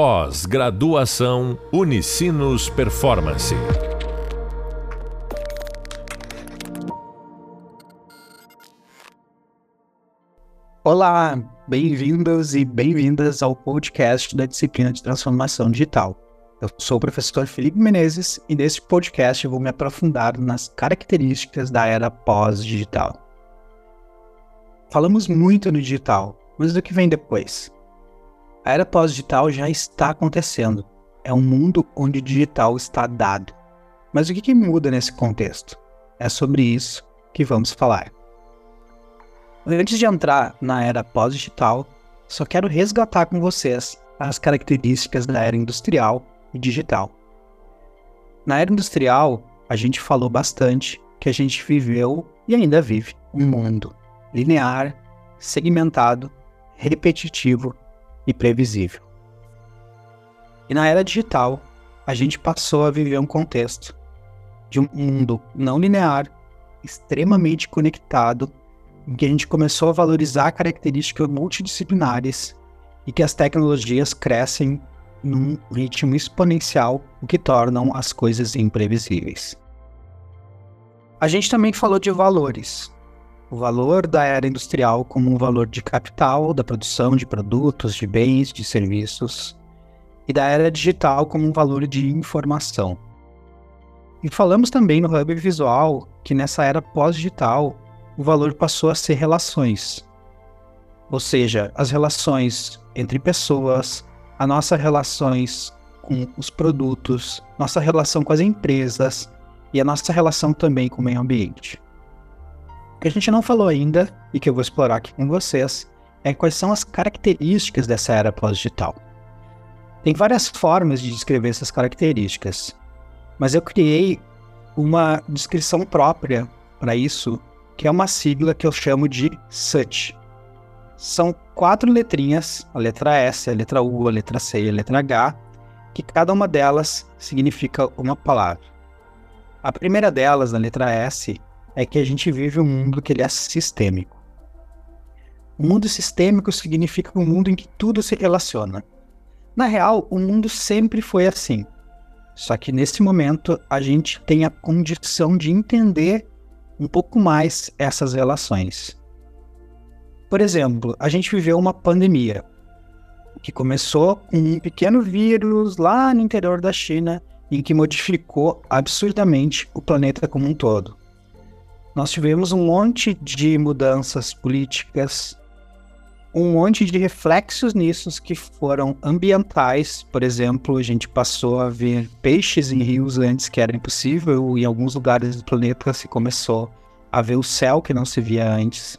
Pós-graduação 0.00 1.58
Unicinos 1.72 2.70
Performance. 2.70 3.52
Olá, 10.84 11.36
bem-vindos 11.66 12.54
e 12.54 12.64
bem-vindas 12.64 13.42
ao 13.42 13.56
podcast 13.56 14.36
da 14.36 14.46
disciplina 14.46 14.92
de 14.92 15.02
transformação 15.02 15.68
digital. 15.68 16.16
Eu 16.62 16.68
sou 16.78 16.98
o 16.98 17.00
professor 17.00 17.48
Felipe 17.48 17.76
Menezes 17.76 18.38
e 18.48 18.54
neste 18.54 18.80
podcast 18.80 19.44
eu 19.44 19.50
vou 19.50 19.58
me 19.58 19.68
aprofundar 19.68 20.38
nas 20.38 20.68
características 20.68 21.72
da 21.72 21.86
era 21.86 22.08
pós-digital. 22.08 23.18
Falamos 24.92 25.26
muito 25.26 25.72
no 25.72 25.80
digital, 25.80 26.38
mas 26.56 26.76
o 26.76 26.80
que 26.80 26.94
vem 26.94 27.08
depois? 27.08 27.76
A 28.68 28.72
era 28.72 28.84
pós-digital 28.84 29.50
já 29.50 29.66
está 29.70 30.10
acontecendo. 30.10 30.84
É 31.24 31.32
um 31.32 31.40
mundo 31.40 31.86
onde 31.96 32.20
digital 32.20 32.76
está 32.76 33.06
dado. 33.06 33.54
Mas 34.12 34.28
o 34.28 34.34
que, 34.34 34.42
que 34.42 34.54
muda 34.54 34.90
nesse 34.90 35.10
contexto? 35.10 35.74
É 36.18 36.28
sobre 36.28 36.60
isso 36.60 37.02
que 37.32 37.46
vamos 37.46 37.72
falar. 37.72 38.12
Antes 39.66 39.98
de 39.98 40.04
entrar 40.04 40.54
na 40.60 40.84
era 40.84 41.02
pós-digital, 41.02 41.86
só 42.28 42.44
quero 42.44 42.68
resgatar 42.68 43.24
com 43.24 43.40
vocês 43.40 43.98
as 44.20 44.38
características 44.38 45.24
da 45.24 45.40
era 45.40 45.56
industrial 45.56 46.22
e 46.52 46.58
digital. 46.58 47.10
Na 48.44 48.60
era 48.60 48.70
industrial, 48.70 49.42
a 49.66 49.76
gente 49.76 49.98
falou 49.98 50.28
bastante 50.28 51.00
que 51.18 51.30
a 51.30 51.32
gente 51.32 51.64
viveu 51.64 52.30
e 52.46 52.54
ainda 52.54 52.82
vive 52.82 53.14
um 53.32 53.46
mundo 53.46 53.96
linear, 54.34 54.94
segmentado, 55.38 56.30
repetitivo 56.76 57.74
e 58.28 58.34
previsível. 58.34 59.00
E 60.68 60.74
na 60.74 60.86
era 60.86 61.02
digital, 61.02 61.62
a 62.06 62.14
gente 62.14 62.38
passou 62.38 62.84
a 62.84 62.90
viver 62.90 63.18
um 63.18 63.24
contexto 63.24 63.96
de 64.68 64.78
um 64.78 64.86
mundo 64.92 65.40
não 65.54 65.78
linear, 65.78 66.30
extremamente 66.84 67.66
conectado, 67.66 68.52
em 69.06 69.14
que 69.14 69.24
a 69.24 69.28
gente 69.28 69.46
começou 69.46 69.88
a 69.88 69.92
valorizar 69.92 70.52
características 70.52 71.26
multidisciplinares 71.26 72.54
e 73.06 73.12
que 73.12 73.22
as 73.22 73.32
tecnologias 73.32 74.12
crescem 74.12 74.78
num 75.24 75.56
ritmo 75.72 76.14
exponencial, 76.14 77.02
o 77.22 77.26
que 77.26 77.38
tornam 77.38 77.90
as 77.94 78.12
coisas 78.12 78.54
imprevisíveis. 78.54 79.56
A 81.18 81.26
gente 81.26 81.50
também 81.50 81.72
falou 81.72 81.98
de 81.98 82.10
valores, 82.10 82.92
o 83.50 83.56
valor 83.56 84.06
da 84.06 84.24
era 84.24 84.46
industrial 84.46 85.04
como 85.04 85.30
um 85.30 85.38
valor 85.38 85.66
de 85.66 85.82
capital, 85.82 86.52
da 86.52 86.62
produção 86.62 87.16
de 87.16 87.24
produtos, 87.24 87.94
de 87.94 88.06
bens, 88.06 88.52
de 88.52 88.62
serviços, 88.62 89.56
e 90.26 90.32
da 90.32 90.44
era 90.44 90.70
digital 90.70 91.24
como 91.24 91.46
um 91.46 91.52
valor 91.52 91.86
de 91.86 92.08
informação. 92.10 92.98
E 94.22 94.28
falamos 94.28 94.68
também 94.68 95.00
no 95.00 95.08
Hub 95.08 95.34
Visual 95.34 96.06
que 96.22 96.34
nessa 96.34 96.64
era 96.64 96.82
pós-digital 96.82 97.74
o 98.18 98.22
valor 98.22 98.52
passou 98.52 98.90
a 98.90 98.94
ser 98.94 99.14
relações, 99.14 100.06
ou 101.10 101.20
seja, 101.20 101.72
as 101.74 101.90
relações 101.90 102.78
entre 102.94 103.18
pessoas, 103.18 104.04
as 104.38 104.48
nossas 104.48 104.78
relações 104.78 105.72
com 106.02 106.26
os 106.36 106.50
produtos, 106.50 107.42
nossa 107.58 107.80
relação 107.80 108.22
com 108.22 108.32
as 108.32 108.40
empresas 108.40 109.30
e 109.72 109.80
a 109.80 109.84
nossa 109.84 110.12
relação 110.12 110.52
também 110.52 110.88
com 110.88 111.00
o 111.00 111.04
meio 111.04 111.20
ambiente. 111.20 111.80
O 112.98 113.00
que 113.00 113.06
a 113.06 113.10
gente 113.12 113.30
não 113.30 113.42
falou 113.42 113.68
ainda 113.68 114.08
e 114.34 114.40
que 114.40 114.50
eu 114.50 114.52
vou 114.52 114.60
explorar 114.60 114.96
aqui 114.96 115.14
com 115.14 115.28
vocês 115.28 115.88
é 116.24 116.34
quais 116.34 116.56
são 116.56 116.72
as 116.72 116.82
características 116.82 117.86
dessa 117.86 118.12
era 118.12 118.32
pós-digital. 118.32 118.96
Tem 120.02 120.12
várias 120.12 120.48
formas 120.48 121.00
de 121.00 121.08
descrever 121.08 121.48
essas 121.50 121.70
características, 121.70 122.74
mas 123.38 123.54
eu 123.54 123.62
criei 123.62 124.18
uma 124.76 125.22
descrição 125.28 125.82
própria 125.82 126.48
para 126.80 126.96
isso, 126.96 127.40
que 127.76 127.86
é 127.86 127.90
uma 127.90 128.08
sigla 128.08 128.52
que 128.52 128.66
eu 128.66 128.72
chamo 128.72 129.08
de 129.08 129.30
SUT. 129.48 130.18
São 130.96 131.32
quatro 131.54 131.92
letrinhas, 131.92 132.66
a 132.74 132.80
letra 132.80 133.14
S, 133.14 133.48
a 133.48 133.54
letra 133.54 133.80
U, 133.80 134.08
a 134.08 134.10
letra 134.10 134.40
C 134.40 134.64
e 134.64 134.68
a 134.68 134.72
letra 134.72 134.98
H, 134.98 135.36
que 135.94 136.02
cada 136.02 136.32
uma 136.32 136.48
delas 136.48 137.08
significa 137.16 137.88
uma 137.96 138.16
palavra. 138.16 138.66
A 139.62 139.70
primeira 139.70 140.10
delas, 140.10 140.52
a 140.52 140.58
letra 140.58 140.90
S, 140.90 141.40
é 141.74 141.86
que 141.86 141.98
a 141.98 142.04
gente 142.04 142.30
vive 142.32 142.60
um 142.60 142.64
mundo 142.64 143.00
que 143.00 143.12
ele 143.12 143.22
é 143.22 143.28
sistêmico. 143.28 144.16
O 145.58 145.66
mundo 145.66 145.88
sistêmico 145.88 146.52
significa 146.52 147.18
um 147.18 147.24
mundo 147.24 147.50
em 147.50 147.54
que 147.54 147.68
tudo 147.76 148.02
se 148.02 148.14
relaciona. 148.14 148.84
Na 149.56 149.66
real, 149.66 150.06
o 150.10 150.18
mundo 150.18 150.48
sempre 150.48 151.02
foi 151.02 151.26
assim. 151.26 151.66
Só 152.34 152.56
que 152.56 152.70
nesse 152.70 153.02
momento 153.02 153.58
a 153.68 153.80
gente 153.80 154.20
tem 154.22 154.44
a 154.44 154.50
condição 154.50 155.36
de 155.36 155.50
entender 155.50 156.28
um 156.78 156.86
pouco 156.86 157.18
mais 157.18 157.70
essas 157.76 158.12
relações. 158.12 158.96
Por 160.30 160.40
exemplo, 160.40 160.94
a 160.98 161.08
gente 161.08 161.34
viveu 161.34 161.58
uma 161.58 161.74
pandemia 161.74 162.44
que 163.42 163.50
começou 163.50 164.16
com 164.16 164.36
um 164.36 164.58
pequeno 164.60 165.00
vírus 165.00 165.76
lá 165.76 166.12
no 166.12 166.20
interior 166.20 166.60
da 166.60 166.72
China 166.72 167.22
e 167.50 167.62
que 167.62 167.74
modificou 167.74 168.62
absurdamente 168.68 169.68
o 169.72 169.80
planeta 169.80 170.28
como 170.28 170.46
um 170.46 170.54
todo 170.54 170.97
nós 171.98 172.12
tivemos 172.12 172.52
um 172.52 172.64
monte 172.64 173.12
de 173.20 173.58
mudanças 173.58 174.32
políticas, 174.32 175.36
um 176.32 176.52
monte 176.52 176.84
de 176.84 176.96
reflexos 176.96 177.74
nisso 177.74 178.22
que 178.22 178.36
foram 178.36 178.96
ambientais. 179.02 180.06
Por 180.12 180.22
exemplo, 180.22 180.76
a 180.76 180.82
gente 180.84 181.08
passou 181.08 181.58
a 181.58 181.68
ver 181.68 182.08
peixes 182.22 182.70
em 182.70 182.84
rios 182.84 183.18
antes 183.18 183.48
que 183.48 183.60
era 183.60 183.74
impossível, 183.74 184.56
em 184.56 184.64
alguns 184.64 184.94
lugares 184.94 185.34
do 185.34 185.44
planeta 185.44 185.92
se 185.92 186.06
começou 186.06 186.70
a 187.10 187.20
ver 187.20 187.34
o 187.34 187.42
céu 187.42 187.82
que 187.82 187.92
não 187.92 188.04
se 188.04 188.20
via 188.20 188.48
antes. 188.48 188.96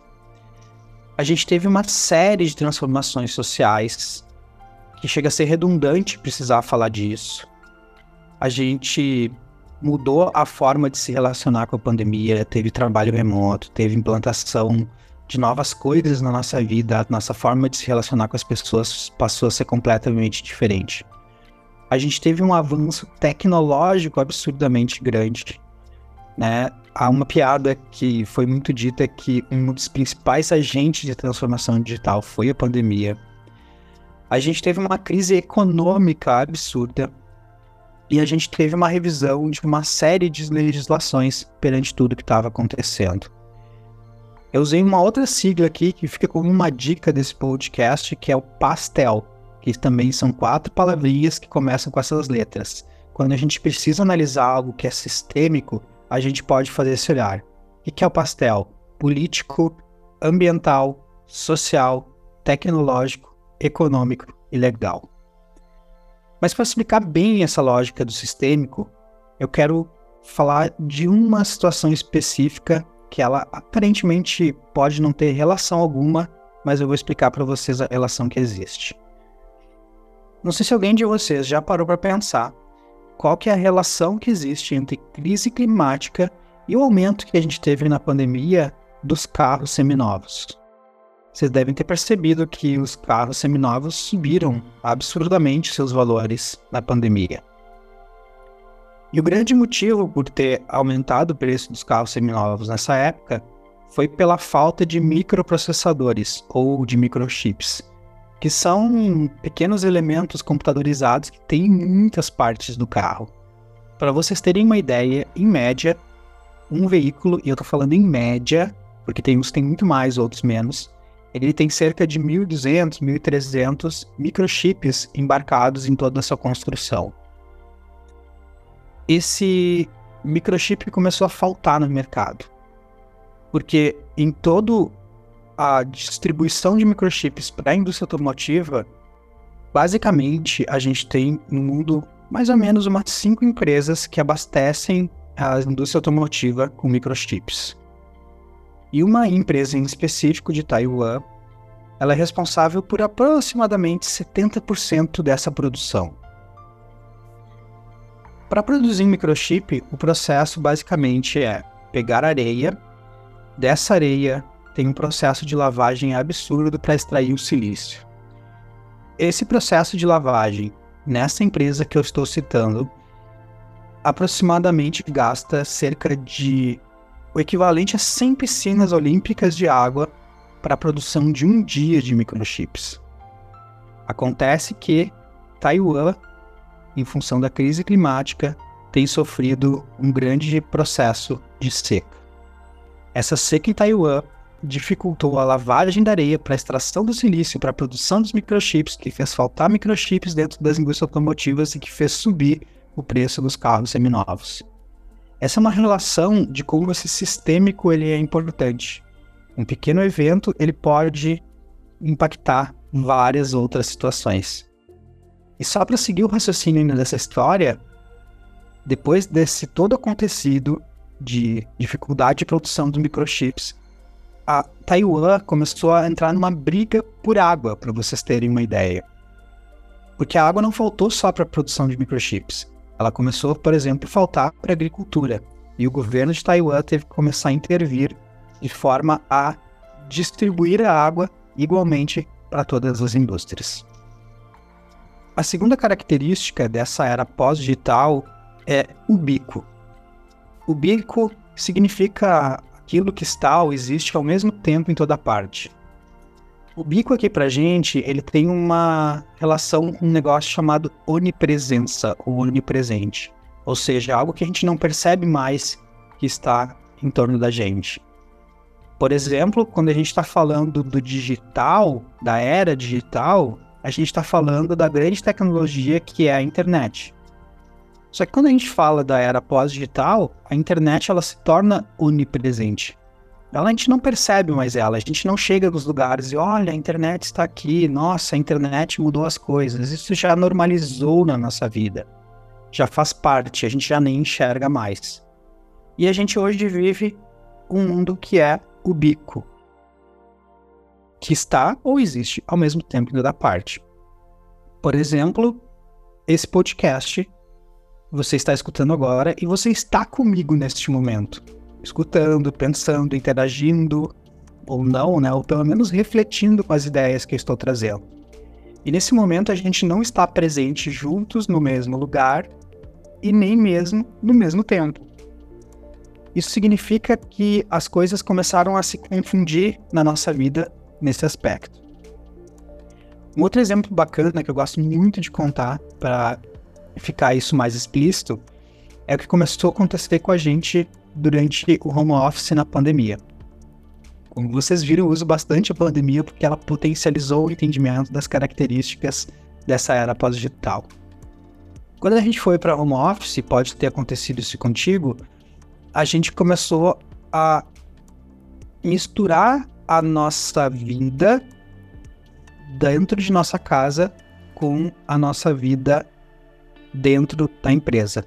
A 1.18 1.24
gente 1.24 1.48
teve 1.48 1.70
uma 1.70 1.86
série 1.86 2.48
de 2.48 2.54
transformações 2.54 3.32
sociais 3.32 4.26
que 5.00 5.08
chega 5.08 5.30
a 5.30 5.32
ser 5.32 5.46
redundante 5.46 6.20
precisar 6.20 6.62
falar 6.62 6.90
disso. 6.90 7.48
A 8.42 8.50
gente 8.50 9.32
mudou 9.82 10.32
a 10.34 10.46
forma 10.46 10.90
de 10.90 10.98
se 10.98 11.12
relacionar 11.12 11.68
com 11.68 11.76
a 11.76 11.80
pandemia, 11.80 12.44
teve 12.44 12.70
trabalho 12.70 13.14
remoto, 13.14 13.72
teve 13.72 13.96
implantação 13.96 14.88
de 15.28 15.40
novas 15.40 15.74
coisas 15.74 16.22
na 16.22 16.32
nossa 16.32 16.62
vida, 16.62 17.00
a 17.00 17.06
nossa 17.10 17.34
forma 17.34 17.70
de 17.70 17.78
se 17.78 17.88
relacionar 17.88 18.28
com 18.28 18.36
as 18.36 18.44
pessoas 18.44 19.10
passou 19.18 19.48
a 19.48 19.52
ser 19.52 19.66
completamente 19.66 20.44
diferente. 20.44 21.06
A 21.90 21.98
gente 21.98 22.20
teve 22.20 22.44
um 22.44 22.54
avanço 22.54 23.06
tecnológico 23.20 24.20
absurdamente 24.20 25.04
grande, 25.04 25.60
né? 26.38 26.70
Há 26.94 27.10
uma 27.10 27.26
piada 27.26 27.76
que 27.76 28.26
foi 28.26 28.46
muito 28.46 28.74
dita 28.74 29.08
que 29.08 29.44
um 29.52 29.72
dos 29.72 29.88
principais 29.88 30.52
agentes 30.52 31.06
de 31.06 31.16
transformação 31.16 31.80
digital 31.80 32.22
foi 32.22 32.50
a 32.50 32.56
pandemia. 32.56 33.18
A 34.30 34.40
gente 34.40 34.62
teve 34.62 34.80
uma 34.80 34.98
crise 34.98 35.36
econômica 35.36 36.42
absurda, 36.42 37.10
e 38.10 38.20
a 38.20 38.26
gente 38.26 38.50
teve 38.50 38.76
uma 38.76 38.88
revisão 38.88 39.50
de 39.50 39.62
uma 39.64 39.84
série 39.84 40.30
de 40.30 40.52
legislações 40.52 41.50
perante 41.62 41.94
tudo 41.94 42.16
que 42.16 42.24
estava 42.24 42.48
acontecendo. 42.48 43.30
Eu 44.52 44.62
usei 44.62 44.82
uma 44.82 45.00
outra 45.00 45.28
sigla 45.28 45.68
aqui 45.68 45.94
que 45.94 46.08
fica 46.08 46.28
como 46.28 46.50
uma 46.50 46.72
dica 46.72 47.14
desse 47.14 47.36
podcast, 47.36 48.16
que 48.16 48.32
é 48.32 48.36
o 48.36 48.42
PASTEL, 48.42 49.24
que 49.62 49.78
também 49.78 50.12
são 50.12 50.32
quatro 50.32 50.72
palavrinhas 50.74 51.38
que 51.38 51.48
começam 51.48 51.92
com 51.92 52.00
essas 52.00 52.30
letras. 52.30 52.84
Quando 53.14 53.34
a 53.34 53.38
gente 53.38 53.62
precisa 53.62 54.02
analisar 54.02 54.46
algo 54.46 54.74
que 54.74 54.88
é 54.88 54.90
sistêmico, 54.90 55.84
a 56.10 56.20
gente 56.20 56.44
pode 56.44 56.72
fazer 56.72 56.94
esse 56.94 57.12
olhar. 57.12 57.44
O 57.86 57.92
que 57.92 58.04
é 58.04 58.08
o 58.08 58.12
PASTEL? 58.12 58.68
Político, 58.98 59.78
ambiental, 60.22 61.24
social, 61.28 62.10
tecnológico, 62.44 63.36
econômico 63.60 64.26
e 64.52 64.58
legal. 64.58 65.08
Mas 66.42 66.54
para 66.54 66.64
explicar 66.64 67.04
bem 67.04 67.44
essa 67.44 67.62
lógica 67.62 68.06
do 68.06 68.12
sistêmico, 68.12 68.90
eu 69.40 69.48
quero 69.48 69.90
falar 70.24 70.74
de 70.80 71.08
uma 71.08 71.44
situação 71.44 71.92
específica 71.92 72.86
que 73.10 73.22
ela 73.22 73.48
aparentemente 73.52 74.56
pode 74.74 75.02
não 75.02 75.12
ter 75.12 75.32
relação 75.32 75.80
alguma, 75.80 76.30
mas 76.64 76.80
eu 76.80 76.88
vou 76.88 76.94
explicar 76.94 77.32
para 77.32 77.44
vocês 77.44 77.82
a 77.82 77.88
relação 77.90 78.30
que 78.30 78.40
existe. 78.40 78.96
Não 80.44 80.52
sei 80.52 80.66
se 80.66 80.74
alguém 80.74 80.96
de 80.96 81.04
vocês 81.04 81.48
já 81.48 81.62
parou 81.62 81.86
para 81.86 81.98
pensar 81.98 82.54
qual 83.18 83.36
que 83.36 83.50
é 83.50 83.54
a 83.54 83.58
relação 83.58 84.18
que 84.18 84.30
existe 84.30 84.76
entre 84.76 84.96
crise 84.96 85.50
climática 85.50 86.32
e 86.68 86.78
o 86.78 86.84
aumento 86.84 87.26
que 87.26 87.38
a 87.38 87.42
gente 87.42 87.60
teve 87.60 87.90
na 87.90 88.00
pandemia 88.00 88.74
dos 89.04 89.26
carros 89.26 89.72
seminovos. 89.72 90.59
Vocês 91.32 91.52
devem 91.52 91.74
ter 91.74 91.84
percebido 91.84 92.48
que 92.48 92.78
os 92.78 92.96
carros 92.96 93.38
seminovos 93.38 93.96
subiram 93.96 94.62
absurdamente 94.84 95.74
seus 95.74 95.92
valores 95.92 96.60
na 96.72 96.82
pandemia. 96.82 97.44
E 99.14 99.20
o 99.20 99.24
grande 99.24 99.54
motivo 99.56 100.08
por 100.08 100.28
ter 100.30 100.62
aumentado 100.68 101.32
o 101.32 101.36
preço 101.36 101.72
dos 101.72 101.84
carros 101.84 102.12
seminovos 102.12 102.68
nessa 102.68 102.96
época 102.96 103.44
foi 103.90 104.08
pela 104.08 104.38
falta 104.38 104.86
de 104.86 105.00
microprocessadores 105.00 106.44
ou 106.50 106.86
de 106.86 106.96
microchips. 106.96 107.82
que 108.40 108.50
são 108.50 109.30
pequenos 109.42 109.84
elementos 109.84 110.42
computadorizados 110.42 111.30
que 111.30 111.40
têm 111.42 111.70
muitas 111.70 112.30
partes 112.30 112.78
do 112.78 112.88
carro. 112.88 113.28
Para 113.98 114.12
vocês 114.12 114.40
terem 114.40 114.66
uma 114.66 114.78
ideia, 114.78 115.28
em 115.36 115.46
média, 115.46 115.98
um 116.72 116.88
veículo, 116.88 117.42
e 117.44 117.50
eu 117.50 117.54
estou 117.54 117.68
falando 117.68 117.94
em 117.94 118.02
média, 118.02 118.74
porque 119.04 119.22
tem 119.22 119.38
uns 119.38 119.48
que 119.48 119.56
tem 119.56 119.64
muito 119.64 119.86
mais, 119.86 120.18
outros 120.18 120.42
menos, 120.42 120.90
ele 121.34 121.54
tem 121.54 121.70
cerca 121.70 122.08
de 122.08 122.20
1.200, 122.20 123.00
1.300 123.00 124.08
microchips 124.18 125.10
embarcados 125.14 125.86
em 125.86 125.96
toda 125.96 126.20
a 126.20 126.24
sua 126.24 126.38
construção. 126.38 127.14
Esse 129.08 129.88
microchip 130.24 130.90
começou 130.92 131.26
a 131.26 131.30
faltar 131.30 131.80
no 131.80 131.90
mercado, 131.90 132.46
porque 133.52 133.96
em 134.18 134.32
todo 134.32 134.92
a 135.58 135.84
distribuição 135.84 136.78
de 136.78 136.86
microchips 136.86 137.52
para 137.52 137.72
a 137.72 137.76
indústria 137.76 138.06
automotiva, 138.06 138.86
basicamente 139.74 140.66
a 140.70 140.80
gente 140.80 141.08
tem 141.08 141.40
no 141.50 141.62
mundo 141.62 142.04
mais 142.30 142.50
ou 142.50 142.58
menos 142.58 142.86
umas 142.86 143.10
cinco 143.10 143.44
empresas 143.44 144.06
que 144.06 144.22
abastecem 144.22 145.10
a 145.36 145.60
indústria 145.62 145.98
automotiva 145.98 146.70
com 146.70 146.88
microchips. 146.88 147.79
E 148.92 149.04
uma 149.04 149.28
empresa 149.28 149.78
em 149.78 149.84
específico 149.84 150.52
de 150.52 150.64
Taiwan, 150.64 151.22
ela 152.00 152.14
é 152.14 152.16
responsável 152.16 152.82
por 152.82 153.02
aproximadamente 153.02 154.06
70% 154.08 155.22
dessa 155.22 155.52
produção. 155.52 156.14
Para 158.50 158.64
produzir 158.64 159.06
microchip, 159.06 159.84
o 159.92 159.98
processo 159.98 160.60
basicamente 160.60 161.44
é 161.44 161.64
pegar 161.92 162.26
areia, 162.26 162.76
dessa 163.58 163.94
areia 163.94 164.44
tem 164.74 164.88
um 164.88 164.94
processo 164.94 165.46
de 165.46 165.56
lavagem 165.56 166.16
absurdo 166.16 166.80
para 166.80 166.96
extrair 166.96 167.34
o 167.34 167.38
silício. 167.38 168.08
Esse 169.20 169.46
processo 169.46 169.98
de 169.98 170.06
lavagem, 170.06 170.74
nessa 171.06 171.44
empresa 171.44 171.84
que 171.84 171.98
eu 171.98 172.02
estou 172.02 172.26
citando, 172.26 172.90
aproximadamente 174.04 175.04
gasta 175.12 175.66
cerca 175.66 176.16
de 176.16 176.80
o 177.40 177.42
equivalente 177.42 177.96
a 177.96 178.00
100 178.00 178.36
piscinas 178.36 178.92
olímpicas 178.92 179.56
de 179.56 179.68
água 179.68 180.10
para 180.62 180.74
a 180.74 180.78
produção 180.78 181.32
de 181.32 181.46
um 181.46 181.64
dia 181.64 182.02
de 182.02 182.14
microchips. 182.14 183.00
Acontece 184.06 184.74
que 184.74 185.12
Taiwan, 185.60 186.16
em 186.98 187.06
função 187.06 187.40
da 187.40 187.50
crise 187.50 187.82
climática, 187.84 188.58
tem 188.92 189.08
sofrido 189.08 189.86
um 189.98 190.12
grande 190.12 190.60
processo 190.60 191.42
de 191.60 191.72
seca. 191.72 192.18
Essa 193.14 193.38
seca 193.38 193.70
em 193.70 193.74
Taiwan 193.74 194.22
dificultou 194.62 195.40
a 195.40 195.46
lavagem 195.46 196.04
da 196.04 196.12
areia 196.12 196.38
para 196.38 196.54
a 196.54 196.58
extração 196.58 197.06
do 197.06 197.14
silício 197.14 197.58
para 197.58 197.70
a 197.70 197.74
produção 197.74 198.22
dos 198.22 198.34
microchips, 198.34 198.98
que 198.98 199.10
fez 199.10 199.34
faltar 199.34 199.70
microchips 199.70 200.34
dentro 200.34 200.62
das 200.62 200.78
indústrias 200.78 201.04
automotivas 201.04 201.74
e 201.74 201.80
que 201.80 201.90
fez 201.90 202.12
subir 202.12 202.64
o 202.98 203.02
preço 203.02 203.42
dos 203.42 203.56
carros 203.56 203.92
seminovos. 203.92 204.62
Essa 205.40 205.60
é 205.60 205.62
uma 205.62 205.72
relação 205.72 206.44
de 206.44 206.64
como 206.64 206.92
esse 206.92 207.08
sistêmico 207.08 207.94
ele 207.94 208.10
é 208.10 208.18
importante. 208.18 209.04
Um 209.58 209.64
pequeno 209.64 210.04
evento 210.04 210.54
ele 210.60 210.74
pode 210.74 211.42
impactar 212.02 212.76
várias 212.92 213.54
outras 213.54 213.88
situações. 213.88 214.70
E 215.58 215.64
só 215.64 215.84
para 215.86 215.98
seguir 215.98 216.24
o 216.24 216.28
raciocínio 216.28 216.96
dessa 216.96 217.16
história, 217.16 217.80
depois 218.86 219.26
desse 219.26 219.68
todo 219.68 219.96
acontecido 219.96 220.82
de 221.20 221.68
dificuldade 221.78 222.40
de 222.40 222.46
produção 222.46 222.90
dos 222.90 223.02
microchips, 223.02 223.76
a 224.48 224.64
Taiwan 224.86 225.40
começou 225.42 225.94
a 225.94 226.08
entrar 226.08 226.34
numa 226.34 226.52
briga 226.52 227.04
por 227.04 227.38
água, 227.38 227.76
para 227.76 227.92
vocês 227.92 228.24
terem 228.24 228.50
uma 228.50 228.62
ideia. 228.62 229.04
Porque 230.18 230.38
a 230.38 230.46
água 230.46 230.62
não 230.62 230.72
faltou 230.72 231.10
só 231.10 231.32
para 231.32 231.44
a 231.44 231.48
produção 231.48 231.88
de 231.88 231.98
microchips. 231.98 232.69
Ela 233.00 233.12
começou, 233.12 233.56
por 233.56 233.74
exemplo, 233.74 234.10
a 234.10 234.12
faltar 234.12 234.52
para 234.52 234.74
a 234.74 234.76
agricultura. 234.76 235.42
E 235.78 235.88
o 235.88 235.92
governo 235.92 236.34
de 236.34 236.44
Taiwan 236.44 236.82
teve 236.82 237.06
que 237.06 237.10
começar 237.10 237.48
a 237.48 237.54
intervir 237.54 238.14
de 238.62 238.68
forma 238.68 239.22
a 239.30 239.56
distribuir 240.10 240.82
a 240.86 240.92
água 240.92 241.30
igualmente 241.56 242.28
para 242.50 242.66
todas 242.66 243.02
as 243.02 243.16
indústrias. 243.16 243.86
A 245.38 245.44
segunda 245.44 245.78
característica 245.78 246.68
dessa 246.68 247.06
era 247.06 247.26
pós-digital 247.26 248.26
é 248.68 248.86
o 249.08 249.16
bico. 249.16 249.64
O 250.68 250.76
bico 250.76 251.32
significa 251.56 252.62
aquilo 252.78 253.14
que 253.14 253.24
está 253.24 253.64
ou 253.64 253.72
existe 253.72 254.18
ao 254.18 254.24
mesmo 254.24 254.52
tempo 254.52 254.92
em 254.92 254.96
toda 254.96 255.18
parte. 255.18 255.72
O 256.80 256.84
bico 256.86 257.14
aqui 257.14 257.30
pra 257.30 257.50
gente, 257.50 258.02
ele 258.08 258.22
tem 258.22 258.48
uma 258.48 259.26
relação 259.36 259.92
com 259.92 260.06
um 260.06 260.10
negócio 260.10 260.50
chamado 260.50 260.90
onipresença 261.06 262.16
ou 262.26 262.38
onipresente. 262.38 263.34
Ou 263.66 263.76
seja, 263.76 264.16
algo 264.16 264.32
que 264.32 264.46
a 264.46 264.48
gente 264.48 264.66
não 264.66 264.78
percebe 264.78 265.26
mais 265.26 265.78
que 266.18 266.26
está 266.26 266.78
em 267.04 267.10
torno 267.10 267.38
da 267.38 267.52
gente. 267.52 268.02
Por 268.98 269.12
exemplo, 269.12 269.66
quando 269.66 269.90
a 269.90 269.94
gente 269.94 270.06
está 270.06 270.24
falando 270.24 270.82
do 270.82 271.02
digital, 271.02 272.02
da 272.22 272.38
era 272.38 272.78
digital, 272.78 273.60
a 273.84 273.90
gente 273.90 274.08
está 274.08 274.24
falando 274.24 274.74
da 274.74 274.88
grande 274.88 275.22
tecnologia 275.22 276.00
que 276.00 276.30
é 276.30 276.34
a 276.34 276.42
internet. 276.42 277.14
Só 278.10 278.26
que 278.26 278.32
quando 278.32 278.46
a 278.46 278.52
gente 278.52 278.70
fala 278.70 279.04
da 279.04 279.20
era 279.20 279.42
pós-digital, 279.42 280.34
a 280.50 280.56
internet 280.56 281.12
ela 281.12 281.22
se 281.22 281.36
torna 281.40 281.86
onipresente 281.98 282.98
ela 283.52 283.68
a 283.68 283.70
gente 283.72 283.90
não 283.90 283.98
percebe 283.98 284.52
mais 284.52 284.76
ela, 284.76 284.98
a 284.98 285.00
gente 285.00 285.26
não 285.26 285.36
chega 285.36 285.72
nos 285.72 285.86
lugares 285.86 286.32
e 286.32 286.38
olha, 286.38 286.72
a 286.72 286.76
internet 286.76 287.24
está 287.24 287.44
aqui, 287.44 287.88
nossa, 287.88 288.36
a 288.36 288.40
internet 288.40 289.02
mudou 289.02 289.26
as 289.26 289.38
coisas. 289.38 289.92
Isso 289.92 290.14
já 290.14 290.36
normalizou 290.36 291.26
na 291.26 291.38
nossa 291.38 291.68
vida. 291.68 292.08
Já 292.72 292.86
faz 292.86 293.12
parte, 293.12 293.66
a 293.66 293.70
gente 293.70 293.88
já 293.88 294.00
nem 294.00 294.18
enxerga 294.18 294.70
mais. 294.70 295.26
E 295.98 296.08
a 296.08 296.14
gente 296.14 296.38
hoje 296.38 296.68
vive 296.68 297.18
um 297.70 297.88
mundo 297.88 298.16
que 298.16 298.40
é 298.40 298.60
o 298.84 298.94
bico, 298.94 299.46
que 301.20 301.34
está 301.34 301.76
ou 301.84 302.00
existe 302.00 302.44
ao 302.48 302.58
mesmo 302.58 302.84
tempo 302.84 303.10
em 303.10 303.16
toda 303.16 303.34
parte. 303.34 303.84
Por 304.82 304.94
exemplo, 304.94 305.60
esse 306.28 306.48
podcast 306.48 307.28
você 308.12 308.36
está 308.36 308.54
escutando 308.54 308.94
agora 308.94 309.36
e 309.42 309.46
você 309.46 309.70
está 309.70 310.06
comigo 310.06 310.56
neste 310.56 310.90
momento 310.90 311.59
escutando, 311.84 312.52
pensando, 312.52 313.16
interagindo, 313.16 314.14
ou 314.68 314.84
não, 314.84 315.20
né? 315.20 315.32
Ou 315.34 315.44
pelo 315.44 315.66
menos 315.66 315.90
refletindo 315.90 316.64
com 316.64 316.74
as 316.74 316.86
ideias 316.86 317.26
que 317.26 317.34
eu 317.34 317.38
estou 317.38 317.58
trazendo. 317.58 318.04
E 318.86 318.92
nesse 318.92 319.14
momento 319.14 319.52
a 319.52 319.56
gente 319.56 319.86
não 319.86 320.02
está 320.02 320.26
presente 320.26 320.90
juntos 320.90 321.48
no 321.48 321.60
mesmo 321.60 321.98
lugar 321.98 322.48
e 323.22 323.32
nem 323.34 323.58
mesmo 323.58 324.06
no 324.22 324.34
mesmo 324.34 324.64
tempo. 324.64 325.02
Isso 326.36 326.52
significa 326.52 327.18
que 327.18 327.66
as 327.70 327.88
coisas 327.88 328.22
começaram 328.22 328.78
a 328.78 328.84
se 328.84 328.98
confundir 328.98 329.80
na 329.92 330.04
nossa 330.04 330.32
vida 330.32 330.72
nesse 331.02 331.26
aspecto. 331.26 331.80
Um 333.36 333.42
outro 333.42 333.60
exemplo 333.60 333.94
bacana 333.94 334.44
que 334.44 334.50
eu 334.50 334.56
gosto 334.56 334.80
muito 334.80 335.20
de 335.20 335.32
contar 335.32 335.80
para 336.00 336.40
ficar 336.98 337.36
isso 337.36 337.56
mais 337.56 337.76
explícito 337.76 338.40
é 339.10 339.16
o 339.16 339.18
que 339.18 339.28
começou 339.28 339.72
a 339.72 339.74
acontecer 339.74 340.20
com 340.20 340.32
a 340.32 340.38
gente 340.38 340.88
durante 341.16 341.66
o 341.84 341.90
home 341.90 342.12
office 342.12 342.52
na 342.52 342.64
pandemia. 342.64 343.18
Como 344.30 344.52
vocês 344.52 344.84
viram, 344.84 345.06
eu 345.06 345.10
uso 345.10 345.26
bastante 345.26 345.72
a 345.72 345.76
pandemia 345.76 346.24
porque 346.24 346.46
ela 346.46 346.56
potencializou 346.56 347.48
o 347.48 347.52
entendimento 347.52 348.14
das 348.14 348.28
características 348.28 349.28
dessa 349.66 349.96
era 349.96 350.14
pós-digital. 350.14 350.86
Quando 352.00 352.14
a 352.14 352.22
gente 352.22 352.40
foi 352.40 352.60
para 352.60 352.76
home 352.76 352.94
office, 352.94 353.42
pode 353.42 353.76
ter 353.76 353.88
acontecido 353.88 354.38
isso 354.38 354.56
contigo, 354.60 355.18
a 355.92 356.06
gente 356.06 356.32
começou 356.32 357.00
a 357.34 357.66
misturar 358.84 359.68
a 359.88 360.04
nossa 360.04 360.70
vida 360.70 361.44
dentro 362.78 363.20
de 363.20 363.32
nossa 363.32 363.58
casa 363.58 364.14
com 364.54 364.92
a 365.08 365.18
nossa 365.18 365.52
vida 365.52 366.06
dentro 366.94 367.50
da 367.64 367.72
empresa. 367.72 368.24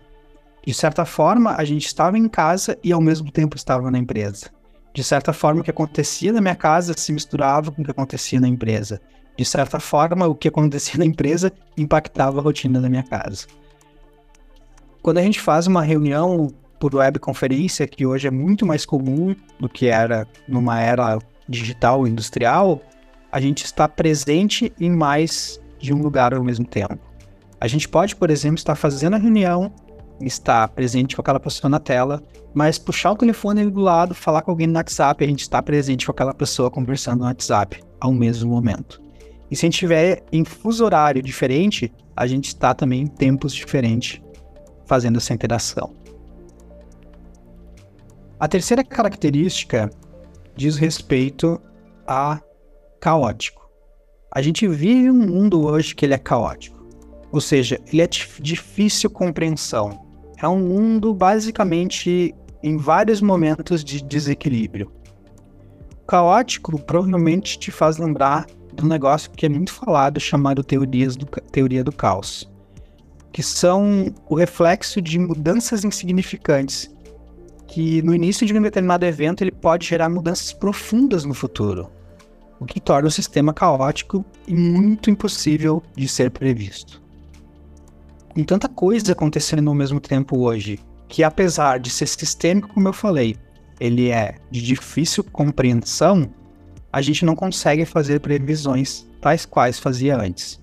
De 0.64 0.73
certa 0.73 1.04
forma, 1.04 1.57
a 1.57 1.64
gente 1.64 1.87
estava 1.87 2.16
em 2.16 2.28
casa 2.28 2.78
e 2.85 2.92
ao 2.92 3.00
mesmo 3.00 3.31
tempo 3.31 3.57
estava 3.57 3.90
na 3.90 3.99
empresa. 3.99 4.47
De 4.95 5.02
certa 5.02 5.33
forma, 5.33 5.61
o 5.61 5.64
que 5.64 5.71
acontecia 5.71 6.33
na 6.33 6.40
minha 6.40 6.54
casa 6.54 6.95
se 6.97 7.12
misturava 7.12 7.73
com 7.73 7.83
o 7.83 7.85
que 7.85 7.90
acontecia 7.90 8.38
na 8.38 8.47
empresa. 8.47 9.00
De 9.37 9.45
certa 9.45 9.81
forma, 9.81 10.26
o 10.28 10.35
que 10.35 10.49
acontecia 10.49 10.99
na 10.99 11.04
empresa 11.04 11.50
impactava 11.76 12.38
a 12.38 12.42
rotina 12.42 12.81
da 12.81 12.88
minha 12.88 13.02
casa. 13.02 13.47
Quando 15.02 15.19
a 15.19 15.23
gente 15.23 15.40
faz 15.40 15.66
uma 15.66 15.83
reunião 15.83 16.49
por 16.78 16.95
webconferência, 16.95 17.88
que 17.88 18.07
hoje 18.07 18.28
é 18.28 18.31
muito 18.31 18.64
mais 18.64 18.85
comum 18.85 19.35
do 19.59 19.69
que 19.69 19.87
era 19.87 20.28
numa 20.47 20.81
era 20.81 21.19
digital 21.49 22.07
industrial, 22.07 22.81
a 23.33 23.40
gente 23.40 23.64
está 23.64 23.88
presente 23.88 24.73
em 24.78 24.90
mais 24.90 25.61
de 25.81 25.92
um 25.92 26.02
lugar 26.02 26.35
ao 26.35 26.45
mesmo 26.45 26.66
tempo. 26.66 26.99
A 27.61 27.66
gente 27.66 27.88
pode, 27.88 28.14
por 28.14 28.31
exemplo, 28.31 28.59
estar 28.59 28.75
fazendo 28.75 29.14
a 29.14 29.19
reunião 29.19 29.73
estar 30.21 30.69
presente 30.69 31.16
com 31.16 31.23
aquela 31.23 31.40
pessoa 31.40 31.69
na 31.69 31.78
tela, 31.78 32.23
mas 32.54 32.78
puxar 32.78 33.12
o 33.12 33.16
telefone 33.16 33.69
do 33.71 33.81
lado, 33.81 34.14
falar 34.14 34.42
com 34.42 34.50
alguém 34.50 34.66
no 34.66 34.75
WhatsApp, 34.75 35.25
a 35.25 35.26
gente 35.26 35.42
está 35.42 35.62
presente 35.62 36.07
com 36.07 36.12
aquela 36.12 36.35
pessoa 36.35 36.71
conversando 36.71 37.21
no 37.21 37.26
WhatsApp 37.26 37.83
ao 38.00 38.12
mesmo 38.12 38.50
momento. 38.50 39.00
E 39.50 39.57
se 39.57 39.64
a 39.64 39.66
gente 39.66 39.78
tiver 39.78 40.25
em 40.33 40.45
fuso 40.45 40.85
horário 40.85 41.23
diferente, 41.23 41.92
a 42.16 42.26
gente 42.26 42.49
está 42.49 42.75
também 42.75 43.02
em 43.02 43.07
tempos 43.07 43.54
diferentes 43.54 44.21
fazendo 44.87 45.19
essa 45.19 45.33
interação. 45.33 45.95
A 48.38 48.49
terceira 48.49 48.83
característica 48.83 49.88
diz 50.57 50.76
respeito 50.76 51.61
a 52.07 52.40
caótico. 53.00 53.71
A 54.35 54.42
gente 54.42 54.66
vive 54.66 55.11
um 55.11 55.26
mundo 55.26 55.64
hoje 55.64 55.95
que 55.95 56.04
ele 56.04 56.14
é 56.14 56.19
caótico. 56.19 56.82
Ou 57.33 57.41
seja, 57.41 57.81
ele 57.91 58.03
é 58.03 58.07
de 58.07 58.29
difícil 58.41 59.11
compreensão. 59.11 60.07
É 60.37 60.47
um 60.47 60.61
mundo 60.61 61.15
basicamente 61.15 62.35
em 62.62 62.77
vários 62.77 63.21
momentos 63.21 63.83
de 63.83 64.03
desequilíbrio. 64.03 64.93
O 66.03 66.07
caótico 66.07 66.79
provavelmente 66.83 67.59
te 67.59 67.71
faz 67.71 67.97
lembrar 67.97 68.47
um 68.81 68.87
negócio 68.87 69.31
que 69.31 69.47
é 69.47 69.49
muito 69.49 69.73
falado 69.73 70.21
chamado 70.21 70.62
teorias 70.62 71.17
do, 71.17 71.27
teoria 71.27 71.83
do 71.83 71.93
caos, 71.93 72.51
que 73.33 73.43
são 73.43 74.12
o 74.29 74.35
reflexo 74.35 75.01
de 75.01 75.19
mudanças 75.19 75.85
insignificantes 75.85 76.93
que 77.73 78.03
no 78.03 78.15
início 78.15 78.47
de 78.47 78.53
um 78.53 78.61
determinado 78.61 79.07
evento 79.07 79.43
ele 79.43 79.51
pode 79.51 79.87
gerar 79.87 80.11
mudanças 80.11 80.53
profundas 80.53 81.25
no 81.25 81.33
futuro, 81.33 81.91
o 82.61 82.67
que 82.67 82.79
torna 82.79 83.09
o 83.09 83.11
sistema 83.11 83.55
caótico 83.55 84.23
e 84.47 84.55
muito 84.55 85.11
impossível 85.11 85.83
de 85.97 86.07
ser 86.07 86.31
previsto. 86.31 87.01
Com 88.35 88.45
tanta 88.45 88.67
coisa 88.67 89.12
acontecendo 89.12 89.69
ao 89.69 89.75
mesmo 89.75 90.01
tempo 90.01 90.39
hoje, 90.39 90.81
que 91.07 91.23
apesar 91.23 91.79
de 91.79 91.91
ser 91.91 92.07
sistêmico, 92.07 92.69
como 92.73 92.89
eu 92.89 92.93
falei, 92.93 93.37
ele 93.79 94.09
é 94.09 94.37
de 94.51 94.62
difícil 94.62 95.23
compreensão, 95.23 96.33
a 96.91 97.03
gente 97.03 97.27
não 97.27 97.37
consegue 97.37 97.85
fazer 97.85 98.21
previsões 98.21 99.07
tais 99.21 99.45
quais 99.45 99.79
fazia 99.79 100.19
antes. 100.19 100.59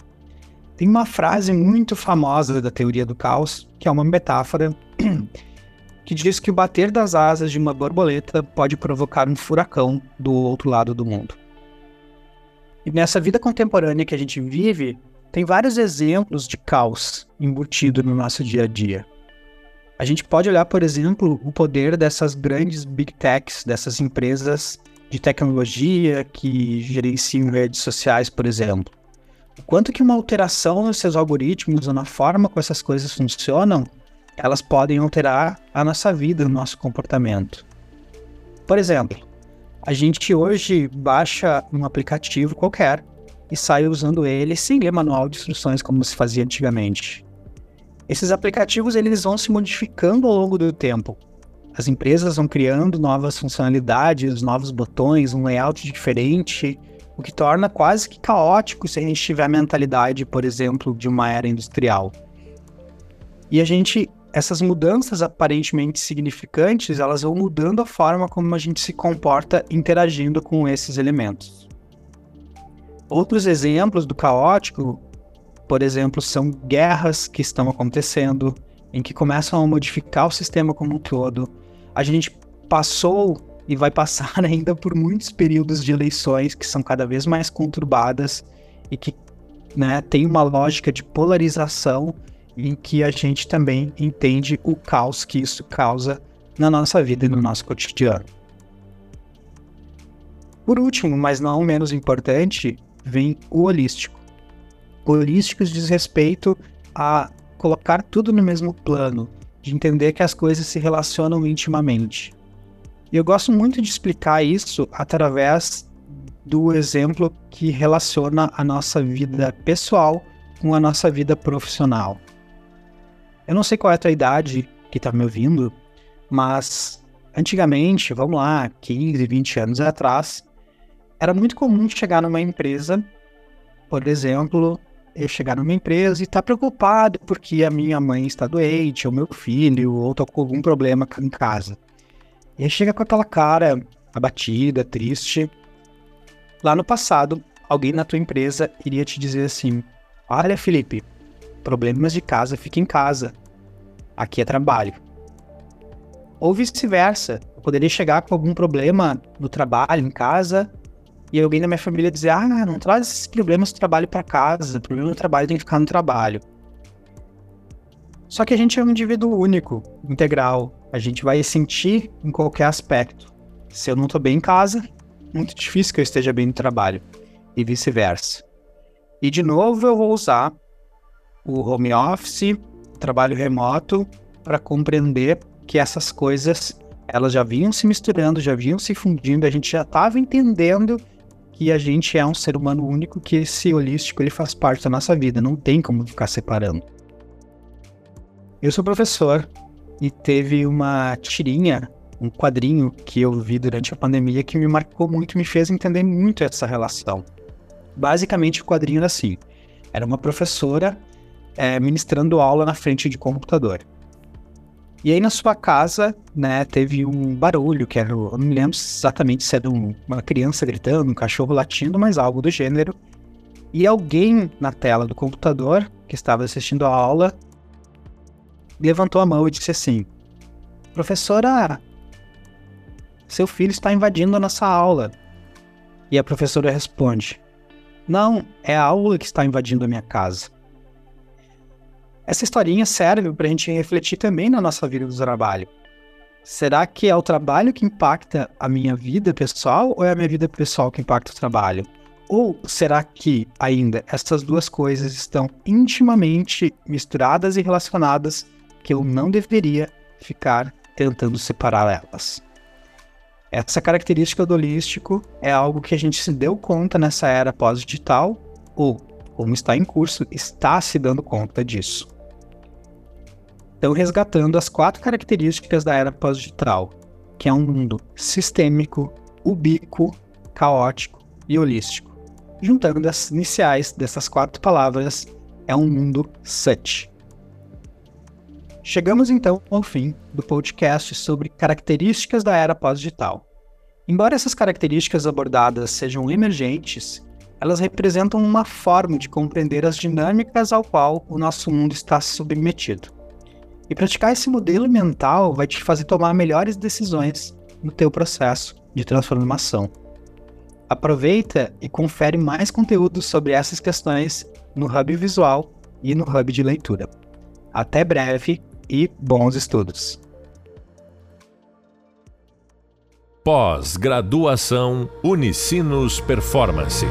Tem 0.76 0.88
uma 0.88 1.06
frase 1.06 1.54
muito 1.54 1.96
famosa 1.96 2.60
da 2.60 2.72
teoria 2.72 3.06
do 3.06 3.14
caos, 3.14 3.70
que 3.78 3.88
é 3.88 3.92
uma 3.92 4.04
metáfora 4.04 4.76
que 6.04 6.16
diz 6.16 6.40
que 6.40 6.50
o 6.50 6.54
bater 6.54 6.90
das 6.90 7.14
asas 7.14 7.52
de 7.52 7.60
uma 7.60 7.74
borboleta 7.74 8.42
pode 8.42 8.76
provocar 8.76 9.30
um 9.30 9.36
furacão 9.36 10.02
do 10.18 10.34
outro 10.34 10.72
lado 10.72 10.96
do 10.96 11.06
mundo. 11.06 11.36
E 12.84 12.90
nessa 12.90 13.20
vida 13.20 13.38
contemporânea 13.38 14.06
que 14.06 14.16
a 14.16 14.18
gente 14.18 14.42
vive, 14.42 14.98
tem 15.32 15.46
vários 15.46 15.78
exemplos 15.78 16.48
de 16.48 16.58
caos 16.58 17.28
embutido 17.40 18.04
no 18.04 18.16
nosso 18.16 18.44
dia 18.44 18.64
a 18.64 18.68
dia. 18.68 19.06
A 19.98 20.06
gente 20.06 20.24
pode 20.24 20.48
olhar, 20.48 20.66
por 20.66 20.82
exemplo, 20.82 21.40
o 21.44 21.52
poder 21.52 21.98
dessas 21.98 22.34
grandes 22.34 22.86
big 22.86 23.14
techs, 23.14 23.64
dessas 23.64 24.00
empresas 24.00 24.80
de 25.10 25.20
tecnologia 25.20 26.24
que 26.24 26.82
gerenciam 26.82 27.50
redes 27.50 27.82
sociais, 27.82 28.30
por 28.30 28.46
exemplo. 28.46 28.94
Quanto 29.66 29.92
que 29.92 30.02
uma 30.02 30.14
alteração 30.14 30.86
nos 30.86 30.98
seus 30.98 31.16
algoritmos 31.16 31.88
ou 31.88 31.94
na 31.94 32.06
forma 32.06 32.48
como 32.48 32.60
essas 32.60 32.82
coisas 32.82 33.14
funcionam 33.14 33.86
elas 34.42 34.62
podem 34.62 34.98
alterar 34.98 35.60
a 35.74 35.84
nossa 35.84 36.14
vida, 36.14 36.46
o 36.46 36.50
nosso 36.50 36.78
comportamento. 36.78 37.66
Por 38.66 38.78
exemplo, 38.78 39.20
a 39.86 39.92
gente 39.94 40.34
hoje 40.34 40.88
baixa 40.88 41.64
um 41.74 41.84
aplicativo 41.84 42.56
qualquer 42.56 43.04
e 43.52 43.58
sai 43.58 43.88
usando 43.88 44.26
ele 44.26 44.56
sem 44.56 44.80
ler 44.80 44.92
manual 44.92 45.28
de 45.30 45.38
instruções 45.38 45.82
como 45.82 46.04
se 46.04 46.16
fazia 46.16 46.44
antigamente. 46.44 47.26
Esses 48.08 48.32
aplicativos 48.32 48.96
eles 48.96 49.24
vão 49.24 49.38
se 49.38 49.52
modificando 49.52 50.28
ao 50.28 50.36
longo 50.36 50.58
do 50.58 50.74
tempo. 50.74 51.18
As 51.78 51.88
empresas 51.88 52.38
vão 52.38 52.48
criando 52.48 53.00
novas 53.00 53.38
funcionalidades, 53.38 54.42
novos 54.42 54.72
botões, 54.72 55.34
um 55.34 55.44
layout 55.44 55.86
diferente, 55.92 56.80
o 57.16 57.22
que 57.22 57.32
torna 57.32 57.70
quase 57.70 58.10
que 58.10 58.20
caótico 58.20 58.88
se 58.88 59.00
a 59.00 59.02
gente 59.02 59.22
tiver 59.22 59.44
a 59.44 59.50
mentalidade, 59.50 60.26
por 60.26 60.44
exemplo, 60.44 60.96
de 60.96 61.08
uma 61.08 61.32
era 61.32 61.48
industrial. 61.48 62.12
E 63.52 63.62
a 63.62 63.66
gente 63.66 64.10
essas 64.32 64.62
mudanças 64.62 65.22
aparentemente 65.22 66.00
significantes, 66.00 67.00
elas 67.00 67.24
vão 67.24 67.34
mudando 67.34 67.82
a 67.82 67.86
forma 67.86 68.28
como 68.28 68.54
a 68.54 68.60
gente 68.60 68.80
se 68.80 68.94
comporta 68.94 69.66
interagindo 69.70 70.42
com 70.42 70.68
esses 70.68 70.98
elementos. 70.98 71.69
Outros 73.10 73.48
exemplos 73.48 74.06
do 74.06 74.14
caótico, 74.14 75.02
por 75.68 75.82
exemplo, 75.82 76.22
são 76.22 76.52
guerras 76.52 77.28
que 77.28 77.42
estão 77.42 77.68
acontecendo, 77.68 78.54
em 78.94 79.02
que 79.02 79.14
começam 79.14 79.64
a 79.64 79.68
modificar 79.68 80.28
o 80.28 80.32
sistema 80.32 80.74
como 80.74 80.96
um 80.96 81.00
todo. 81.00 81.50
A 81.96 82.04
gente 82.04 82.32
passou 82.68 83.62
e 83.68 83.76
vai 83.76 83.90
passar 83.90 84.34
ainda 84.46 84.76
por 84.76 84.96
muitos 84.96 85.32
períodos 85.32 85.84
de 85.84 85.92
eleições 85.92 86.54
que 86.54 86.66
são 86.66 86.84
cada 86.84 87.06
vez 87.08 87.26
mais 87.26 87.50
conturbadas 87.50 88.44
e 88.92 88.98
que 88.98 89.14
né, 89.76 90.02
tem 90.02 90.26
uma 90.26 90.44
lógica 90.44 90.92
de 90.92 91.04
polarização 91.04 92.14
em 92.56 92.76
que 92.76 93.04
a 93.04 93.10
gente 93.10 93.48
também 93.48 93.94
entende 93.98 94.60
o 94.64 94.76
caos 94.76 95.26
que 95.26 95.40
isso 95.40 95.64
causa 95.64 96.22
na 96.58 96.70
nossa 96.70 97.02
vida 97.04 97.26
e 97.26 97.30
no 97.30 97.42
nosso 97.42 97.66
cotidiano. 97.66 98.26
Por 100.66 100.78
último, 100.78 101.18
mas 101.18 101.40
não 101.40 101.64
menos 101.64 101.92
importante, 101.92 102.78
vem 103.04 103.38
o 103.50 103.64
holístico. 103.64 104.20
O 105.06 105.14
holístico 105.14 105.64
diz 105.66 105.90
respeito 105.90 106.58
a 106.94 107.30
colocar 107.58 108.04
tudo 108.04 108.32
no 108.32 108.44
mesmo 108.44 108.74
plano, 108.74 109.30
de 109.62 109.74
entender 109.74 110.14
que 110.14 110.24
as 110.24 110.34
coisas 110.34 110.66
se 110.66 110.80
relacionam 110.80 111.46
intimamente. 111.46 112.34
E 113.12 113.18
eu 113.18 113.24
gosto 113.24 113.52
muito 113.52 113.82
de 113.82 113.90
explicar 113.90 114.44
isso 114.44 114.88
através 114.92 115.90
do 116.46 116.74
exemplo 116.74 117.34
que 117.50 117.70
relaciona 117.70 118.52
a 118.56 118.64
nossa 118.64 119.04
vida 119.04 119.54
pessoal 119.66 120.24
com 120.60 120.74
a 120.74 120.80
nossa 120.80 121.10
vida 121.10 121.36
profissional. 121.36 122.20
Eu 123.48 123.56
não 123.56 123.64
sei 123.64 123.78
qual 123.78 123.92
é 123.92 123.96
a 123.96 124.00
tua 124.00 124.12
idade 124.12 124.70
que 124.92 125.00
tá 125.00 125.12
me 125.12 125.24
ouvindo, 125.24 125.72
mas 126.30 127.04
antigamente, 127.36 128.14
vamos 128.14 128.36
lá, 128.38 128.72
15, 128.82 129.26
20 129.26 129.60
anos 129.60 129.82
atrás, 129.82 130.44
era 131.20 131.34
muito 131.34 131.56
comum 131.56 131.90
chegar 131.90 132.22
numa 132.22 132.40
empresa, 132.40 133.04
por 133.90 134.08
exemplo, 134.08 134.80
eu 135.16 135.28
chegar 135.28 135.58
numa 135.58 135.74
empresa 135.74 136.22
e 136.22 136.24
estar 136.24 136.42
tá 136.42 136.44
preocupado 136.44 137.20
porque 137.20 137.64
a 137.64 137.70
minha 137.70 138.00
mãe 138.00 138.26
está 138.26 138.48
doente, 138.48 139.08
ou 139.08 139.14
meu 139.14 139.28
filho, 139.28 139.94
ou 139.94 140.14
tô 140.14 140.26
com 140.26 140.42
algum 140.42 140.62
problema 140.62 141.08
em 141.20 141.30
casa. 141.30 141.78
E 142.58 142.64
aí 142.64 142.70
chega 142.70 142.94
com 142.94 143.04
aquela 143.04 143.26
cara 143.26 143.82
abatida, 144.14 144.84
triste. 144.84 145.50
Lá 146.64 146.76
no 146.76 146.84
passado, 146.84 147.44
alguém 147.68 147.92
na 147.92 148.06
tua 148.06 148.20
empresa 148.20 148.72
iria 148.86 149.04
te 149.04 149.20
dizer 149.20 149.46
assim: 149.46 149.84
Olha, 150.30 150.58
Felipe, 150.58 151.04
problemas 151.64 152.14
de 152.14 152.22
casa, 152.22 152.56
fica 152.56 152.80
em 152.80 152.86
casa. 152.86 153.34
Aqui 154.16 154.42
é 154.42 154.46
trabalho. 154.46 154.94
Ou 156.40 156.54
vice-versa. 156.54 157.40
Eu 157.56 157.62
poderia 157.62 157.90
chegar 157.90 158.22
com 158.22 158.34
algum 158.34 158.54
problema 158.54 159.22
no 159.40 159.50
trabalho, 159.50 160.06
em 160.06 160.12
casa, 160.12 160.72
e 161.32 161.42
alguém 161.42 161.62
da 161.62 161.68
minha 161.68 161.78
família 161.78 162.12
dizer: 162.12 162.30
ah, 162.30 162.66
não 162.66 162.80
traz 162.80 163.08
esses 163.08 163.28
problemas 163.28 163.72
do 163.72 163.80
trabalho 163.80 164.08
para 164.08 164.24
casa, 164.24 164.78
o 164.78 164.82
problema 164.82 165.10
do 165.10 165.16
trabalho 165.16 165.48
tem 165.48 165.58
que 165.58 165.64
ficar 165.64 165.80
no 165.80 165.86
trabalho. 165.86 166.40
Só 168.28 168.46
que 168.46 168.54
a 168.54 168.58
gente 168.58 168.80
é 168.80 168.84
um 168.84 168.90
indivíduo 168.90 169.40
único, 169.40 169.82
integral. 170.08 170.72
A 170.94 171.00
gente 171.00 171.24
vai 171.24 171.42
sentir 171.42 172.12
em 172.24 172.32
qualquer 172.32 172.66
aspecto. 172.66 173.34
Se 173.70 173.90
eu 173.90 173.96
não 173.96 174.06
estou 174.06 174.22
bem 174.22 174.38
em 174.38 174.40
casa, 174.40 174.88
muito 175.34 175.56
difícil 175.56 175.94
que 175.94 176.00
eu 176.00 176.04
esteja 176.04 176.32
bem 176.32 176.46
no 176.46 176.54
trabalho. 176.54 177.02
E 177.58 177.64
vice-versa. 177.64 178.44
E 179.22 179.32
de 179.32 179.42
novo 179.42 179.88
eu 179.88 179.98
vou 179.98 180.14
usar 180.14 180.54
o 181.44 181.60
home 181.60 181.92
office, 181.92 182.56
trabalho 183.00 183.36
remoto, 183.36 184.08
para 184.44 184.60
compreender 184.60 185.40
que 185.66 185.80
essas 185.80 186.12
coisas 186.12 186.80
elas 187.08 187.34
já 187.34 187.44
vinham 187.44 187.72
se 187.72 187.88
misturando, 187.88 188.40
já 188.40 188.54
vinham 188.54 188.78
se 188.78 188.94
fundindo, 188.94 189.46
a 189.46 189.50
gente 189.50 189.72
já 189.72 189.82
estava 189.82 190.20
entendendo 190.20 190.98
que 191.60 191.74
a 191.74 191.78
gente 191.78 192.18
é 192.18 192.26
um 192.26 192.34
ser 192.34 192.56
humano 192.56 192.88
único, 192.88 193.20
que 193.20 193.36
esse 193.36 193.74
holístico 193.74 194.24
ele 194.24 194.30
faz 194.30 194.54
parte 194.54 194.86
da 194.86 194.90
nossa 194.90 195.14
vida, 195.14 195.42
não 195.42 195.58
tem 195.58 195.82
como 195.82 196.08
ficar 196.08 196.28
separando. 196.28 196.82
Eu 198.62 198.72
sou 198.72 198.82
professor 198.82 199.46
e 200.00 200.10
teve 200.10 200.66
uma 200.66 201.18
tirinha, 201.18 201.92
um 202.22 202.30
quadrinho 202.30 202.90
que 202.90 203.20
eu 203.20 203.34
vi 203.34 203.60
durante 203.60 203.94
a 203.94 203.98
pandemia 203.98 204.42
que 204.42 204.58
me 204.58 204.70
marcou 204.70 205.06
muito, 205.06 205.38
me 205.38 205.44
fez 205.44 205.70
entender 205.70 206.02
muito 206.02 206.46
essa 206.46 206.66
relação. 206.66 207.26
Basicamente 207.94 208.62
o 208.62 208.66
quadrinho 208.66 209.00
era 209.00 209.08
assim: 209.08 209.38
era 209.92 210.06
uma 210.06 210.18
professora 210.18 210.98
é, 211.58 211.78
ministrando 211.78 212.40
aula 212.40 212.64
na 212.66 212.74
frente 212.74 213.10
de 213.10 213.18
computador. 213.18 213.82
E 215.04 215.14
aí 215.14 215.20
na 215.20 215.30
sua 215.30 215.56
casa, 215.56 216.14
né, 216.36 216.66
teve 216.66 217.06
um 217.06 217.34
barulho, 217.34 217.88
que 217.88 217.98
era, 217.98 218.12
eu 218.12 218.32
não 218.32 218.40
me 218.40 218.54
lembro 218.54 218.76
exatamente 218.76 219.44
se 219.44 219.56
era 219.56 219.70
um, 219.70 219.96
uma 220.08 220.22
criança 220.22 220.66
gritando, 220.66 221.12
um 221.12 221.16
cachorro 221.16 221.54
latindo, 221.54 221.98
mas 221.98 222.18
algo 222.18 222.42
do 222.42 222.50
gênero. 222.50 222.94
E 223.72 223.88
alguém 223.88 224.52
na 224.60 224.74
tela 224.74 225.08
do 225.08 225.16
computador, 225.16 225.90
que 226.08 226.16
estava 226.16 226.44
assistindo 226.44 226.86
a 226.86 226.90
aula, 226.90 227.34
levantou 228.80 229.22
a 229.22 229.26
mão 229.26 229.48
e 229.48 229.52
disse 229.52 229.72
assim: 229.72 230.06
Professora, 230.94 231.80
seu 233.28 233.46
filho 233.46 233.72
está 233.72 233.94
invadindo 233.94 234.36
a 234.36 234.40
nossa 234.40 234.66
aula. 234.66 235.12
E 236.12 236.18
a 236.18 236.24
professora 236.24 236.72
responde: 236.72 237.40
Não, 238.08 238.44
é 238.64 238.76
a 238.76 238.84
aula 238.84 239.18
que 239.18 239.26
está 239.26 239.46
invadindo 239.46 239.86
a 239.86 239.88
minha 239.88 240.02
casa. 240.02 240.50
Essa 242.30 242.44
historinha 242.44 242.86
serve 242.86 243.34
para 243.34 243.48
a 243.48 243.50
gente 243.50 243.72
refletir 243.72 244.16
também 244.16 244.52
na 244.52 244.62
nossa 244.62 244.88
vida 244.88 245.08
do 245.08 245.18
trabalho. 245.18 245.68
Será 246.44 246.86
que 246.86 247.10
é 247.10 247.16
o 247.16 247.24
trabalho 247.24 247.74
que 247.74 247.84
impacta 247.84 248.48
a 248.60 248.70
minha 248.70 248.96
vida 248.96 249.34
pessoal 249.34 249.96
ou 249.98 250.04
é 250.04 250.12
a 250.12 250.16
minha 250.16 250.28
vida 250.28 250.48
pessoal 250.48 250.92
que 250.92 251.02
impacta 251.02 251.32
o 251.32 251.36
trabalho? 251.36 251.84
Ou 252.30 252.56
será 252.66 253.04
que 253.04 253.48
ainda 253.60 254.04
essas 254.06 254.44
duas 254.44 254.70
coisas 254.70 255.12
estão 255.14 255.50
intimamente 255.66 256.72
misturadas 256.88 257.58
e 257.58 257.64
relacionadas 257.64 258.46
que 258.84 258.94
eu 258.94 259.04
não 259.04 259.32
deveria 259.32 259.90
ficar 260.20 260.72
tentando 260.96 261.40
separar 261.40 262.04
elas? 262.06 262.44
Essa 263.52 263.82
característica 263.82 264.46
do 264.46 264.54
holístico 264.54 265.24
é 265.42 265.52
algo 265.52 265.82
que 265.82 265.96
a 265.96 266.00
gente 266.00 266.22
se 266.22 266.32
deu 266.32 266.56
conta 266.56 267.00
nessa 267.00 267.28
era 267.28 267.52
pós-digital 267.52 268.40
ou, 268.76 268.98
como 269.36 269.56
está 269.56 269.76
em 269.76 269.84
curso, 269.84 270.28
está 270.30 270.80
se 270.80 271.00
dando 271.00 271.24
conta 271.24 271.66
disso. 271.66 272.19
Então, 273.80 273.94
resgatando 273.94 274.58
as 274.58 274.68
quatro 274.68 275.02
características 275.02 275.86
da 275.86 275.96
era 275.96 276.12
pós-digital, 276.12 276.90
que 277.38 277.48
é 277.48 277.54
um 277.54 277.66
mundo 277.66 277.98
sistêmico, 278.14 279.14
ubíquo, 279.42 280.14
caótico 280.54 281.26
e 281.48 281.58
holístico. 281.58 282.14
Juntando 282.62 283.08
as 283.08 283.32
iniciais 283.32 283.94
dessas 283.94 284.28
quatro 284.28 284.60
palavras, 284.60 285.26
é 285.66 285.74
um 285.74 285.90
mundo 285.90 286.30
such. 286.44 287.10
Chegamos 288.84 289.30
então 289.30 289.62
ao 289.72 289.82
fim 289.82 290.14
do 290.34 290.44
podcast 290.44 291.16
sobre 291.16 291.48
características 291.48 292.44
da 292.44 292.58
era 292.58 292.76
pós-digital. 292.76 293.46
Embora 294.06 294.36
essas 294.36 294.54
características 294.54 295.26
abordadas 295.26 295.90
sejam 295.92 296.30
emergentes, 296.30 297.26
elas 297.62 297.80
representam 297.80 298.44
uma 298.44 298.66
forma 298.66 299.18
de 299.18 299.30
compreender 299.30 299.86
as 299.86 299.96
dinâmicas 299.96 300.74
ao 300.74 300.84
qual 300.84 301.26
o 301.30 301.38
nosso 301.38 301.72
mundo 301.72 301.94
está 301.94 302.20
submetido. 302.20 303.19
E 303.90 303.96
praticar 303.96 304.32
esse 304.32 304.50
modelo 304.50 304.88
mental 304.88 305.54
vai 305.54 305.66
te 305.66 305.84
fazer 305.84 306.04
tomar 306.04 306.34
melhores 306.34 306.78
decisões 306.78 307.58
no 307.82 307.92
teu 307.92 308.12
processo 308.12 308.76
de 308.94 309.04
transformação. 309.04 309.90
Aproveita 310.88 311.74
e 311.82 311.90
confere 311.90 312.38
mais 312.38 312.70
conteúdo 312.70 313.22
sobre 313.22 313.54
essas 313.54 313.80
questões 313.80 314.46
no 314.76 314.86
Hub 314.86 315.16
Visual 315.16 315.72
e 316.04 316.14
no 316.14 316.24
Hub 316.24 316.52
de 316.52 316.64
Leitura. 316.64 317.10
Até 317.74 318.04
breve 318.04 318.62
e 318.90 319.10
bons 319.20 319.56
estudos! 319.56 320.20
Pós-graduação 323.44 325.10
Unicinos 325.24 326.20
Performance. 326.20 327.06